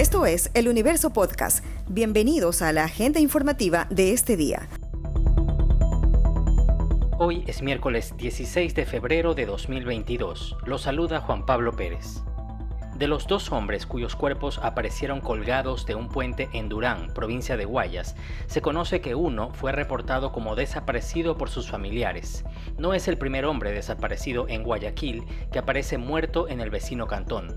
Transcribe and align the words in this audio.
Esto 0.00 0.24
es 0.24 0.50
El 0.54 0.66
Universo 0.68 1.10
Podcast. 1.10 1.62
Bienvenidos 1.86 2.62
a 2.62 2.72
la 2.72 2.84
agenda 2.84 3.20
informativa 3.20 3.86
de 3.90 4.14
este 4.14 4.34
día. 4.34 4.66
Hoy 7.18 7.44
es 7.46 7.60
miércoles 7.60 8.14
16 8.16 8.74
de 8.74 8.86
febrero 8.86 9.34
de 9.34 9.44
2022. 9.44 10.56
Lo 10.64 10.78
saluda 10.78 11.20
Juan 11.20 11.44
Pablo 11.44 11.76
Pérez. 11.76 12.22
De 12.96 13.08
los 13.08 13.26
dos 13.26 13.52
hombres 13.52 13.84
cuyos 13.84 14.16
cuerpos 14.16 14.58
aparecieron 14.62 15.20
colgados 15.20 15.84
de 15.84 15.96
un 15.96 16.08
puente 16.08 16.48
en 16.54 16.70
Durán, 16.70 17.12
provincia 17.12 17.58
de 17.58 17.66
Guayas, 17.66 18.16
se 18.46 18.62
conoce 18.62 19.02
que 19.02 19.14
uno 19.14 19.52
fue 19.52 19.70
reportado 19.70 20.32
como 20.32 20.56
desaparecido 20.56 21.36
por 21.36 21.50
sus 21.50 21.68
familiares. 21.68 22.42
No 22.78 22.94
es 22.94 23.06
el 23.06 23.18
primer 23.18 23.44
hombre 23.44 23.72
desaparecido 23.72 24.48
en 24.48 24.62
Guayaquil 24.62 25.24
que 25.52 25.58
aparece 25.58 25.98
muerto 25.98 26.48
en 26.48 26.60
el 26.60 26.70
vecino 26.70 27.06
cantón. 27.06 27.54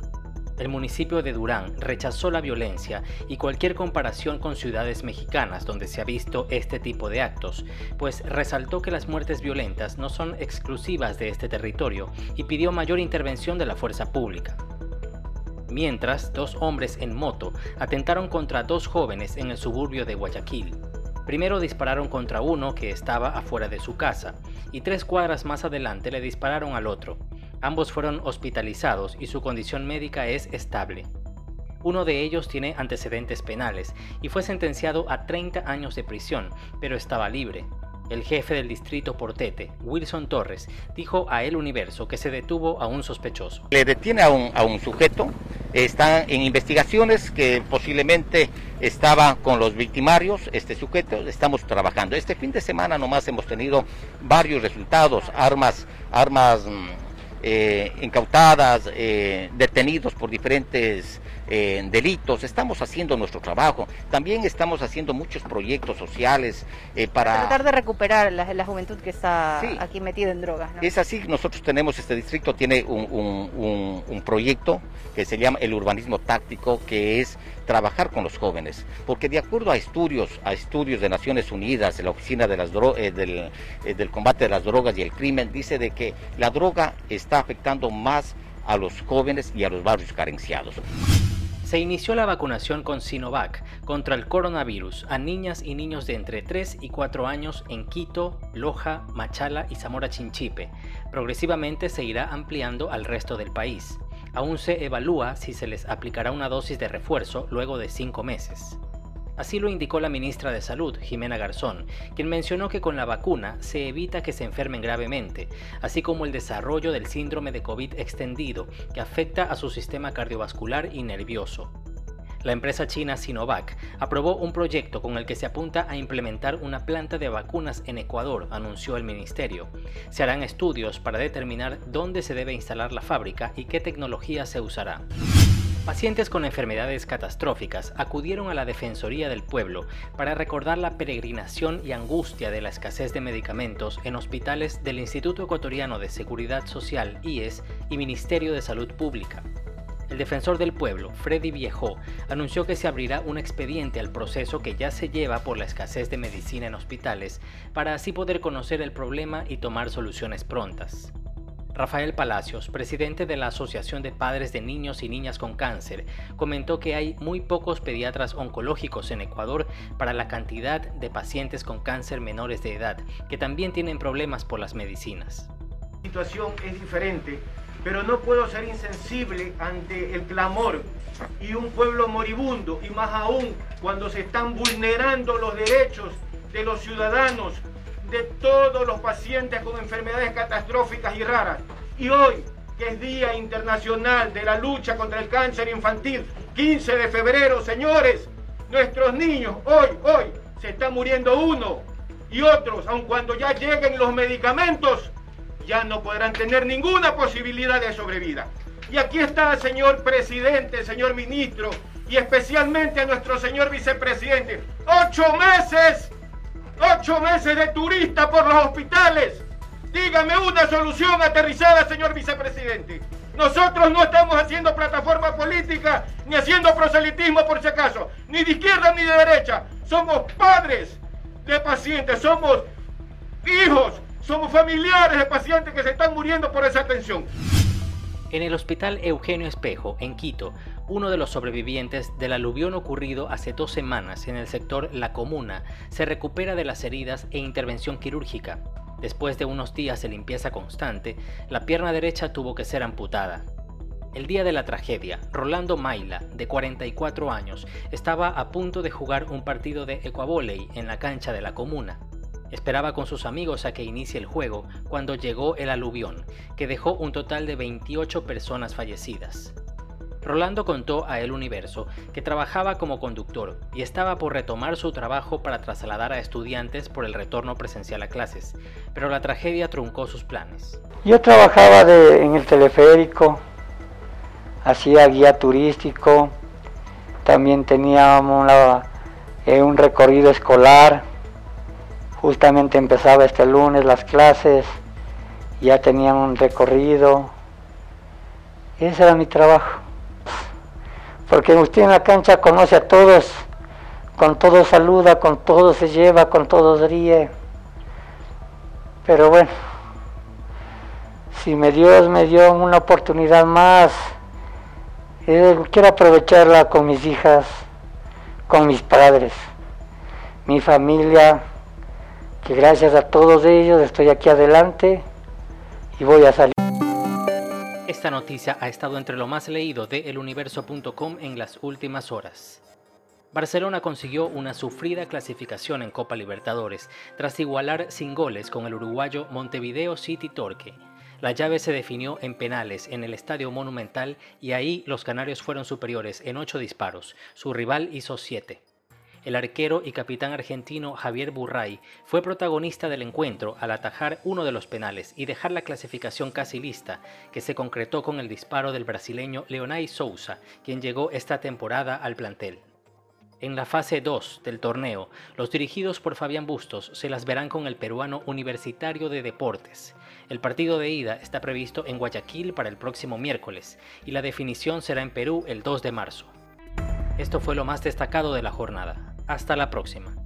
El 0.60 0.70
municipio 0.70 1.24
de 1.24 1.34
Durán 1.34 1.74
rechazó 1.80 2.30
la 2.30 2.42
violencia 2.42 3.04
y 3.28 3.38
cualquier 3.38 3.74
comparación 3.74 4.38
con 4.38 4.56
ciudades 4.56 5.04
mexicanas 5.04 5.66
donde 5.66 5.88
se 5.88 6.00
ha 6.00 6.04
visto 6.04 6.48
este 6.52 6.80
tipo 6.80 7.10
de 7.10 7.22
actos, 7.22 7.66
pues 7.98 8.24
resaltó 8.26 8.82
que 8.82 8.92
las 8.92 9.08
muertes 9.08 9.42
violentas 9.42 9.98
no 9.98 10.10
son 10.10 10.36
exclusivas 10.40 11.18
de 11.18 11.30
este 11.30 11.50
territorio 11.50 12.12
y 12.36 12.44
pidió 12.44 12.72
mayor 12.72 13.00
intervención 13.00 13.58
de 13.58 13.66
la 13.66 13.76
fuerza 13.76 14.12
pública. 14.12 14.56
Mientras, 15.70 16.34
dos 16.34 16.56
hombres 16.60 17.00
en 17.02 17.16
moto 17.16 17.52
atentaron 17.80 18.28
contra 18.28 18.62
dos 18.62 18.86
jóvenes 18.86 19.38
en 19.38 19.50
el 19.50 19.58
suburbio 19.58 20.06
de 20.06 20.14
Guayaquil. 20.14 20.76
Primero 21.26 21.60
dispararon 21.60 22.10
contra 22.10 22.42
uno 22.42 22.76
que 22.76 22.92
estaba 22.92 23.30
afuera 23.30 23.70
de 23.70 23.80
su 23.80 23.96
casa, 23.96 24.36
y 24.72 24.82
tres 24.82 25.04
cuadras 25.04 25.46
más 25.46 25.66
adelante 25.66 26.12
le 26.12 26.22
dispararon 26.22 26.76
al 26.76 26.86
otro. 26.86 27.18
Ambos 27.64 27.94
fueron 27.94 28.20
hospitalizados 28.26 29.16
y 29.22 29.28
su 29.28 29.42
condición 29.42 29.88
médica 29.88 30.28
es 30.28 30.50
estable. 30.52 31.06
Uno 31.82 32.04
de 32.04 32.20
ellos 32.20 32.50
tiene 32.50 32.76
antecedentes 32.78 33.42
penales 33.42 33.94
y 34.22 34.28
fue 34.28 34.44
sentenciado 34.44 35.10
a 35.10 35.26
30 35.26 35.64
años 35.66 35.96
de 35.96 36.04
prisión, 36.04 36.50
pero 36.82 36.98
estaba 36.98 37.30
libre. 37.30 37.64
El 38.10 38.24
jefe 38.24 38.54
del 38.54 38.68
distrito 38.68 39.16
Portete, 39.16 39.72
Wilson 39.82 40.28
Torres, 40.28 40.68
dijo 40.94 41.26
a 41.30 41.46
El 41.46 41.56
Universo 41.56 42.06
que 42.06 42.18
se 42.18 42.30
detuvo 42.30 42.82
a 42.82 42.88
un 42.88 43.02
sospechoso. 43.02 43.66
Le 43.72 43.86
detiene 43.86 44.24
a 44.24 44.30
un, 44.30 44.52
a 44.54 44.66
un 44.66 44.82
sujeto, 44.82 45.32
está 45.72 46.22
en 46.24 46.42
investigaciones 46.42 47.32
que 47.32 47.64
posiblemente 47.70 48.50
estaba 48.82 49.36
con 49.36 49.60
los 49.60 49.74
victimarios, 49.74 50.50
este 50.52 50.76
sujeto, 50.76 51.16
estamos 51.30 51.66
trabajando. 51.66 52.18
Este 52.18 52.36
fin 52.36 52.52
de 52.52 52.60
semana 52.60 52.98
nomás 52.98 53.26
hemos 53.30 53.46
tenido 53.46 53.86
varios 54.22 54.62
resultados, 54.62 55.24
armas, 55.34 55.88
armas 56.12 56.66
mm, 56.66 57.03
eh, 57.44 57.92
incautadas, 58.02 58.90
eh, 58.96 59.50
detenidos 59.56 60.14
por 60.14 60.30
diferentes 60.30 61.20
eh, 61.50 61.88
delitos. 61.92 62.44
Estamos 62.44 62.82
haciendo 62.82 63.18
nuestro 63.18 63.40
trabajo. 63.40 63.88
También 64.10 64.44
estamos 64.44 64.82
haciendo 64.82 65.14
muchos 65.14 65.44
proyectos 65.44 65.98
sociales 65.98 66.66
para... 67.14 67.40
Tratar 67.40 67.64
de 67.64 67.72
recuperar 67.72 68.32
la, 68.32 68.66
juventud 68.66 68.98
que 68.98 69.10
está 69.10 69.60
aquí 69.82 70.00
metida 70.00 70.32
en 70.32 70.42
drogas. 70.42 70.70
Es 70.82 70.98
así, 70.98 71.24
nosotros 71.28 71.62
tenemos, 71.64 72.00
este 72.00 72.16
distrito 72.16 72.56
tiene 72.56 72.84
un 72.84 74.22
proyecto 74.26 74.82
que 75.16 75.26
se 75.26 75.38
llama 75.38 75.60
el 75.62 75.74
urbanismo 75.74 76.20
táctico, 76.20 76.80
que 76.86 77.22
es 77.22 77.38
trabajar 77.66 78.10
con 78.10 78.24
los 78.24 78.38
jóvenes, 78.38 78.86
porque 79.06 79.30
de 79.30 79.38
acuerdo 79.38 79.72
a 79.72 79.78
estudios, 79.78 80.40
a 80.44 80.54
estudios 80.54 81.02
de 81.02 81.10
Naciones 81.10 81.52
Unidas, 81.52 81.98
de 81.98 82.04
la 82.04 82.10
Oficina 82.10 82.48
de 82.48 82.58
las 82.58 82.72
eh, 82.98 83.12
del, 83.12 83.52
eh, 83.86 83.94
del 83.94 84.10
Combate 84.10 84.46
de 84.46 84.50
las 84.50 84.64
Drogas 84.64 84.98
y 84.98 85.02
el 85.02 85.12
Crimen, 85.12 85.52
dice 85.52 85.78
de 85.78 85.92
que 85.92 86.14
la 86.38 86.50
droga 86.50 86.94
está 87.10 87.40
afectando 87.40 87.90
más 87.90 88.36
a 88.66 88.78
los 88.78 89.02
jóvenes 89.02 89.54
y 89.56 89.64
a 89.64 89.70
los 89.70 89.84
barrios 89.84 90.14
carenciados. 90.14 90.76
Se 91.74 91.80
inició 91.80 92.14
la 92.14 92.28
vacunación 92.28 92.84
con 92.84 93.02
Sinovac 93.02 93.64
contra 93.84 94.14
el 94.14 94.28
coronavirus 94.28 95.08
a 95.10 95.18
niñas 95.18 95.64
y 95.64 95.74
niños 95.74 96.06
de 96.06 96.14
entre 96.14 96.44
3 96.44 96.78
y 96.82 96.90
4 96.90 97.26
años 97.26 97.64
en 97.68 97.88
Quito, 97.88 98.40
Loja, 98.54 99.08
Machala 99.16 99.66
y 99.72 99.74
Zamora 99.74 100.08
Chinchipe. 100.08 100.70
Progresivamente 101.10 101.90
se 101.90 102.04
irá 102.04 102.26
ampliando 102.32 102.92
al 102.92 103.06
resto 103.06 103.38
del 103.38 103.52
país. 103.52 103.98
Aún 104.36 104.60
se 104.60 104.86
evalúa 104.86 105.36
si 105.36 105.52
se 105.54 105.66
les 105.66 105.90
aplicará 105.90 106.32
una 106.32 106.48
dosis 106.48 106.78
de 106.78 106.90
refuerzo 106.90 107.48
luego 107.50 107.80
de 107.80 107.90
cinco 107.90 108.22
meses. 108.22 108.78
Así 109.36 109.60
lo 109.60 109.70
indicó 109.70 110.00
la 110.00 110.10
ministra 110.10 110.52
de 110.52 110.62
Salud, 110.62 110.98
Jimena 111.00 111.38
Garzón, 111.38 111.88
quien 112.16 112.30
mencionó 112.30 112.70
que 112.70 112.82
con 112.82 112.96
la 112.96 113.06
vacuna 113.06 113.58
se 113.62 113.88
evita 113.88 114.22
que 114.22 114.32
se 114.32 114.44
enfermen 114.44 114.82
gravemente, 114.82 115.48
así 115.82 116.02
como 116.04 116.26
el 116.26 116.32
desarrollo 116.32 116.92
del 116.92 117.08
síndrome 117.08 117.52
de 117.52 117.64
COVID 117.64 117.96
extendido, 117.98 118.68
que 118.94 119.02
afecta 119.02 119.44
a 119.44 119.56
su 119.56 119.70
sistema 119.70 120.12
cardiovascular 120.12 120.90
y 120.94 121.02
nervioso. 121.02 121.72
La 122.44 122.52
empresa 122.52 122.88
china 122.88 123.16
Sinovac 123.16 123.78
aprobó 124.00 124.36
un 124.36 124.52
proyecto 124.52 125.02
con 125.02 125.18
el 125.18 125.26
que 125.26 125.36
se 125.36 125.46
apunta 125.46 125.88
a 125.90 125.96
implementar 125.96 126.58
una 126.58 126.86
planta 126.86 127.18
de 127.18 127.30
vacunas 127.30 127.84
en 127.86 127.98
Ecuador, 127.98 128.48
anunció 128.52 128.98
el 128.98 129.04
ministerio. 129.04 129.70
Se 130.10 130.24
harán 130.24 130.44
estudios 130.44 131.00
para 131.00 131.18
determinar 131.18 131.80
dónde 131.88 132.22
se 132.22 132.36
debe 132.36 132.54
instalar 132.54 132.92
la 132.92 133.02
fábrica 133.02 133.54
y 133.56 133.66
qué 133.66 133.80
tecnología 133.80 134.46
se 134.46 134.60
usará. 134.60 135.02
Pacientes 135.86 136.30
con 136.30 136.46
enfermedades 136.46 137.06
catastróficas 137.06 137.92
acudieron 137.98 138.50
a 138.50 138.54
la 138.54 138.64
Defensoría 138.64 139.28
del 139.28 139.44
Pueblo 139.44 139.86
para 140.16 140.34
recordar 140.34 140.78
la 140.78 140.98
peregrinación 140.98 141.82
y 141.84 141.92
angustia 141.92 142.52
de 142.52 142.62
la 142.62 142.70
escasez 142.70 143.12
de 143.12 143.20
medicamentos 143.20 144.00
en 144.06 144.16
hospitales 144.16 144.82
del 144.86 144.98
Instituto 144.98 145.44
Ecuatoriano 145.44 146.00
de 146.00 146.08
Seguridad 146.08 146.66
Social, 146.68 147.20
IES, 147.22 147.64
y 147.90 147.98
Ministerio 147.98 148.54
de 148.54 148.62
Salud 148.62 148.88
Pública. 148.94 149.44
El 150.10 150.18
defensor 150.18 150.58
del 150.58 150.72
pueblo, 150.72 151.12
Freddy 151.16 151.52
Viejo, 151.52 151.98
anunció 152.30 152.66
que 152.66 152.78
se 152.78 152.88
abrirá 152.88 153.20
un 153.20 153.38
expediente 153.38 154.00
al 154.00 154.10
proceso 154.10 154.60
que 154.60 154.76
ya 154.76 154.90
se 154.90 155.10
lleva 155.10 155.40
por 155.40 155.58
la 155.58 155.66
escasez 155.66 156.10
de 156.10 156.18
medicina 156.18 156.68
en 156.68 156.76
hospitales, 156.76 157.42
para 157.74 157.94
así 157.94 158.14
poder 158.14 158.40
conocer 158.40 158.82
el 158.82 158.94
problema 158.94 159.44
y 159.50 159.58
tomar 159.58 159.90
soluciones 159.90 160.46
prontas. 160.46 161.12
Rafael 161.74 162.14
Palacios, 162.14 162.70
presidente 162.70 163.26
de 163.26 163.36
la 163.38 163.48
Asociación 163.48 164.04
de 164.04 164.12
Padres 164.12 164.54
de 164.54 164.62
Niños 164.62 165.02
y 165.04 165.10
Niñas 165.10 165.40
con 165.40 165.56
Cáncer, 165.56 166.06
comentó 166.36 166.80
que 166.80 166.96
hay 166.96 167.16
muy 167.20 167.42
pocos 167.42 167.82
pediatras 167.82 168.36
oncológicos 168.36 169.12
en 169.12 169.22
Ecuador 169.22 169.68
para 169.98 170.14
la 170.14 170.28
cantidad 170.28 170.82
de 170.82 171.10
pacientes 171.10 171.64
con 171.64 171.80
cáncer 171.80 172.22
menores 172.22 172.62
de 172.62 172.76
edad, 172.76 172.98
que 173.30 173.38
también 173.38 173.74
tienen 173.74 173.98
problemas 173.98 174.46
por 174.46 174.60
las 174.60 174.76
medicinas. 174.76 175.50
La 176.04 176.10
situación 176.10 176.52
es 176.66 176.80
diferente 176.80 177.40
pero 177.84 178.04
no 178.04 178.20
puedo 178.20 178.48
ser 178.48 178.64
insensible 178.64 179.54
ante 179.60 180.16
el 180.16 180.22
clamor 180.24 180.82
y 181.42 181.54
un 181.54 181.70
pueblo 181.72 182.08
moribundo, 182.08 182.80
y 182.84 182.90
más 182.90 183.10
aún 183.12 183.54
cuando 183.82 184.10
se 184.10 184.22
están 184.22 184.56
vulnerando 184.56 185.38
los 185.38 185.56
derechos 185.56 186.14
de 186.54 186.64
los 186.64 186.80
ciudadanos, 186.82 187.54
de 188.14 188.24
todos 188.40 188.86
los 188.86 189.00
pacientes 189.00 189.60
con 189.64 189.76
enfermedades 189.80 190.34
catastróficas 190.34 191.16
y 191.18 191.24
raras. 191.24 191.58
Y 191.98 192.10
hoy, 192.10 192.46
que 192.78 192.90
es 192.90 193.02
Día 193.02 193.34
Internacional 193.34 194.32
de 194.32 194.44
la 194.44 194.60
Lucha 194.60 194.96
contra 194.96 195.20
el 195.20 195.30
Cáncer 195.30 195.68
Infantil, 195.68 196.24
15 196.56 196.96
de 196.96 197.08
febrero, 197.08 197.64
señores, 197.64 198.30
nuestros 198.70 199.16
niños 199.16 199.56
hoy, 199.66 199.88
hoy, 200.04 200.26
se 200.62 200.70
está 200.70 200.92
muriendo 200.92 201.40
uno 201.40 201.82
y 202.30 202.44
otros, 202.44 202.86
aun 202.86 203.02
cuando 203.06 203.34
ya 203.34 203.52
lleguen 203.54 203.98
los 203.98 204.14
medicamentos, 204.14 205.10
ya 205.66 205.84
no 205.84 206.04
podrán 206.04 206.34
tener 206.34 206.68
ninguna 206.68 207.16
posibilidad 207.16 207.82
de 207.82 207.94
sobrevida. 207.94 208.46
Y 208.92 208.98
aquí 209.00 209.18
está, 209.18 209.58
señor 209.58 210.04
presidente, 210.04 210.86
señor 210.86 211.16
ministro, 211.16 211.72
y 212.08 212.18
especialmente 212.18 213.02
a 213.02 213.06
nuestro 213.06 213.40
señor 213.40 213.72
vicepresidente. 213.72 214.62
Ocho 214.86 215.24
meses, 215.34 216.12
ocho 217.04 217.20
meses 217.20 217.54
de 217.58 217.68
turista 217.68 218.30
por 218.32 218.48
los 218.48 218.66
hospitales. 218.66 219.44
Dígame 219.92 220.38
una 220.38 220.68
solución 220.68 221.22
aterrizada, 221.22 221.86
señor 221.86 222.14
vicepresidente. 222.14 223.02
Nosotros 223.36 223.92
no 223.92 224.04
estamos 224.04 224.36
haciendo 224.38 224.74
plataforma 224.74 225.36
política 225.36 226.06
ni 226.26 226.36
haciendo 226.36 226.74
proselitismo 226.74 227.46
por 227.46 227.62
si 227.62 227.68
acaso, 227.68 228.10
ni 228.30 228.46
de 228.46 228.54
izquierda 228.54 228.94
ni 228.94 229.04
de 229.04 229.12
derecha. 229.12 229.64
Somos 229.86 230.32
padres 230.38 230.98
de 231.46 231.60
pacientes, 231.60 232.22
somos 232.22 232.60
hijos 233.46 233.96
somos 234.26 234.50
familiares 234.54 235.20
de 235.20 235.26
pacientes 235.26 235.74
que 235.74 235.84
se 235.84 235.90
están 235.90 236.14
muriendo 236.14 236.50
por 236.54 236.64
esa 236.64 236.80
atención. 236.80 237.26
En 238.32 238.42
el 238.42 238.54
hospital 238.54 239.02
Eugenio 239.04 239.48
Espejo, 239.48 239.98
en 240.00 240.16
Quito, 240.16 240.54
uno 240.90 241.10
de 241.10 241.18
los 241.18 241.30
sobrevivientes 241.30 242.12
del 242.18 242.34
aluvión 242.34 242.74
ocurrido 242.74 243.30
hace 243.30 243.54
dos 243.54 243.72
semanas 243.72 244.28
en 244.28 244.36
el 244.36 244.48
sector 244.48 244.90
La 244.94 245.14
Comuna 245.14 245.64
se 245.90 246.04
recupera 246.06 246.56
de 246.56 246.66
las 246.66 246.84
heridas 246.84 247.28
e 247.32 247.38
intervención 247.38 248.00
quirúrgica. 248.00 248.60
Después 249.00 249.38
de 249.38 249.46
unos 249.46 249.74
días 249.74 250.02
de 250.02 250.10
limpieza 250.10 250.52
constante, 250.52 251.16
la 251.50 251.66
pierna 251.66 251.94
derecha 251.94 252.34
tuvo 252.34 252.54
que 252.54 252.66
ser 252.66 252.84
amputada. 252.84 253.46
El 254.14 254.28
día 254.28 254.44
de 254.44 254.52
la 254.52 254.66
tragedia, 254.66 255.20
Rolando 255.32 255.78
Maila, 255.78 256.20
de 256.34 256.48
44 256.48 257.32
años, 257.32 257.66
estaba 257.92 258.28
a 258.28 258.52
punto 258.52 258.82
de 258.82 258.92
jugar 258.92 259.32
un 259.32 259.44
partido 259.44 259.86
de 259.86 260.02
ecuavoley 260.04 260.68
en 260.76 260.88
la 260.88 261.00
cancha 261.00 261.34
de 261.34 261.42
la 261.42 261.56
comuna. 261.56 262.00
Esperaba 262.52 262.94
con 262.94 263.08
sus 263.08 263.26
amigos 263.26 263.66
a 263.66 263.74
que 263.74 263.84
inicie 263.84 264.20
el 264.20 264.26
juego 264.26 264.68
cuando 264.88 265.16
llegó 265.16 265.56
el 265.56 265.70
aluvión, 265.70 266.26
que 266.56 266.68
dejó 266.68 266.94
un 266.94 267.12
total 267.12 267.48
de 267.48 267.56
28 267.56 268.26
personas 268.26 268.76
fallecidas. 268.76 269.56
Rolando 270.26 270.64
contó 270.64 271.06
a 271.06 271.20
El 271.20 271.32
Universo 271.32 271.88
que 272.14 272.22
trabajaba 272.22 272.76
como 272.76 273.00
conductor 273.00 273.58
y 273.74 273.82
estaba 273.82 274.18
por 274.18 274.34
retomar 274.34 274.78
su 274.78 274.92
trabajo 274.94 275.44
para 275.44 275.60
trasladar 275.60 276.14
a 276.14 276.20
estudiantes 276.20 276.88
por 276.88 277.04
el 277.04 277.14
retorno 277.14 277.56
presencial 277.56 278.02
a 278.04 278.08
clases, 278.08 278.56
pero 278.94 279.10
la 279.10 279.20
tragedia 279.20 279.70
truncó 279.70 280.08
sus 280.08 280.24
planes. 280.24 280.80
Yo 281.04 281.20
trabajaba 281.20 281.82
en 281.82 282.36
el 282.36 282.46
teleférico, 282.46 283.38
hacía 284.64 285.08
guía 285.08 285.38
turístico, 285.38 286.30
también 287.26 287.66
teníamos 287.66 288.50
eh, 289.46 289.62
un 289.62 289.76
recorrido 289.76 290.30
escolar, 290.30 291.04
justamente 292.22 292.78
empezaba 292.78 293.26
este 293.26 293.46
lunes 293.46 293.84
las 293.84 294.06
clases, 294.06 294.66
ya 295.60 295.82
tenía 295.82 296.14
un 296.14 296.38
recorrido, 296.38 297.30
ese 298.80 299.04
era 299.04 299.16
mi 299.16 299.26
trabajo 299.26 299.84
porque 301.30 301.54
usted 301.56 301.84
en 301.84 301.90
la 301.90 302.04
cancha 302.04 302.42
conoce 302.42 302.76
a 302.76 302.88
todos, 302.88 303.32
con 304.18 304.38
todos 304.38 304.68
saluda, 304.68 305.20
con 305.20 305.38
todos 305.38 305.78
se 305.78 305.90
lleva, 305.90 306.30
con 306.30 306.48
todos 306.48 306.90
ríe. 306.90 307.30
Pero 309.06 309.30
bueno, 309.30 309.50
si 311.44 311.56
me 311.56 311.72
Dios 311.72 312.08
me 312.10 312.26
dio 312.26 312.54
una 312.54 312.78
oportunidad 312.78 313.46
más, 313.46 313.92
eh, 315.28 315.58
quiero 315.72 315.90
aprovecharla 315.90 316.70
con 316.70 316.86
mis 316.86 317.06
hijas, 317.06 317.46
con 318.48 318.68
mis 318.68 318.82
padres, 318.82 319.34
mi 320.46 320.62
familia, 320.62 321.42
que 322.46 322.56
gracias 322.56 322.94
a 322.94 323.04
todos 323.04 323.46
ellos 323.46 323.82
estoy 323.82 324.10
aquí 324.10 324.30
adelante 324.30 325.02
y 326.00 326.04
voy 326.04 326.26
a 326.26 326.32
salir. 326.34 326.63
Esta 327.94 328.10
noticia 328.10 328.58
ha 328.60 328.70
estado 328.70 328.98
entre 328.98 329.16
lo 329.16 329.28
más 329.28 329.48
leído 329.48 329.86
de 329.86 330.10
eluniverso.com 330.10 331.18
en 331.22 331.38
las 331.38 331.60
últimas 331.62 332.12
horas. 332.12 332.60
Barcelona 333.32 333.82
consiguió 333.82 334.26
una 334.26 334.56
sufrida 334.56 335.06
clasificación 335.06 335.84
en 335.84 335.92
Copa 335.92 336.16
Libertadores 336.16 336.90
tras 337.18 337.40
igualar 337.40 337.92
sin 337.92 338.16
goles 338.16 338.50
con 338.50 338.66
el 338.66 338.74
uruguayo 338.74 339.28
Montevideo 339.30 339.96
City 339.96 340.28
Torque. 340.28 340.74
La 341.22 341.34
llave 341.34 341.60
se 341.60 341.72
definió 341.72 342.18
en 342.24 342.34
penales 342.34 342.88
en 342.88 343.04
el 343.04 343.14
Estadio 343.14 343.52
Monumental 343.52 344.18
y 344.42 344.54
ahí 344.54 344.84
los 344.88 345.04
canarios 345.04 345.44
fueron 345.44 345.64
superiores 345.64 346.20
en 346.26 346.38
ocho 346.38 346.58
disparos. 346.58 347.16
Su 347.36 347.54
rival 347.54 347.90
hizo 347.94 348.18
siete. 348.18 348.64
El 349.26 349.38
arquero 349.38 349.82
y 349.86 349.94
capitán 349.94 350.34
argentino 350.34 350.96
Javier 350.96 351.32
Burray 351.32 351.80
fue 352.04 352.22
protagonista 352.22 352.90
del 352.90 353.02
encuentro 353.02 353.56
al 353.62 353.72
atajar 353.72 354.20
uno 354.26 354.44
de 354.44 354.52
los 354.52 354.68
penales 354.68 355.14
y 355.16 355.26
dejar 355.26 355.54
la 355.54 355.62
clasificación 355.62 356.30
casi 356.32 356.60
lista, 356.60 357.02
que 357.32 357.40
se 357.40 357.56
concretó 357.56 358.04
con 358.04 358.20
el 358.20 358.28
disparo 358.28 358.74
del 358.74 358.84
brasileño 358.84 359.46
Leonay 359.48 359.88
Souza, 359.88 360.40
quien 360.66 360.82
llegó 360.82 361.10
esta 361.12 361.40
temporada 361.40 361.96
al 361.96 362.18
plantel. 362.18 362.60
En 363.40 363.56
la 363.56 363.66
fase 363.66 364.02
2 364.02 364.42
del 364.44 364.60
torneo, 364.60 365.10
los 365.38 365.52
dirigidos 365.52 366.02
por 366.02 366.16
Fabián 366.16 366.46
Bustos 366.46 366.92
se 366.94 367.10
las 367.10 367.24
verán 367.24 367.48
con 367.48 367.66
el 367.66 367.78
peruano 367.78 368.24
Universitario 368.26 369.08
de 369.08 369.22
Deportes. 369.22 369.96
El 370.30 370.40
partido 370.40 370.80
de 370.80 370.90
ida 370.90 371.16
está 371.16 371.40
previsto 371.40 371.86
en 371.86 371.98
Guayaquil 371.98 372.54
para 372.54 372.70
el 372.70 372.78
próximo 372.78 373.18
miércoles 373.18 373.80
y 374.06 374.12
la 374.12 374.22
definición 374.22 374.82
será 374.82 375.02
en 375.02 375.12
Perú 375.12 375.46
el 375.48 375.64
2 375.64 375.82
de 375.82 375.92
marzo. 375.94 376.26
Esto 377.18 377.40
fue 377.40 377.56
lo 377.56 377.64
más 377.64 377.84
destacado 377.84 378.34
de 378.34 378.42
la 378.42 378.52
jornada. 378.52 379.13
Hasta 379.28 379.56
la 379.56 379.70
próxima. 379.70 380.23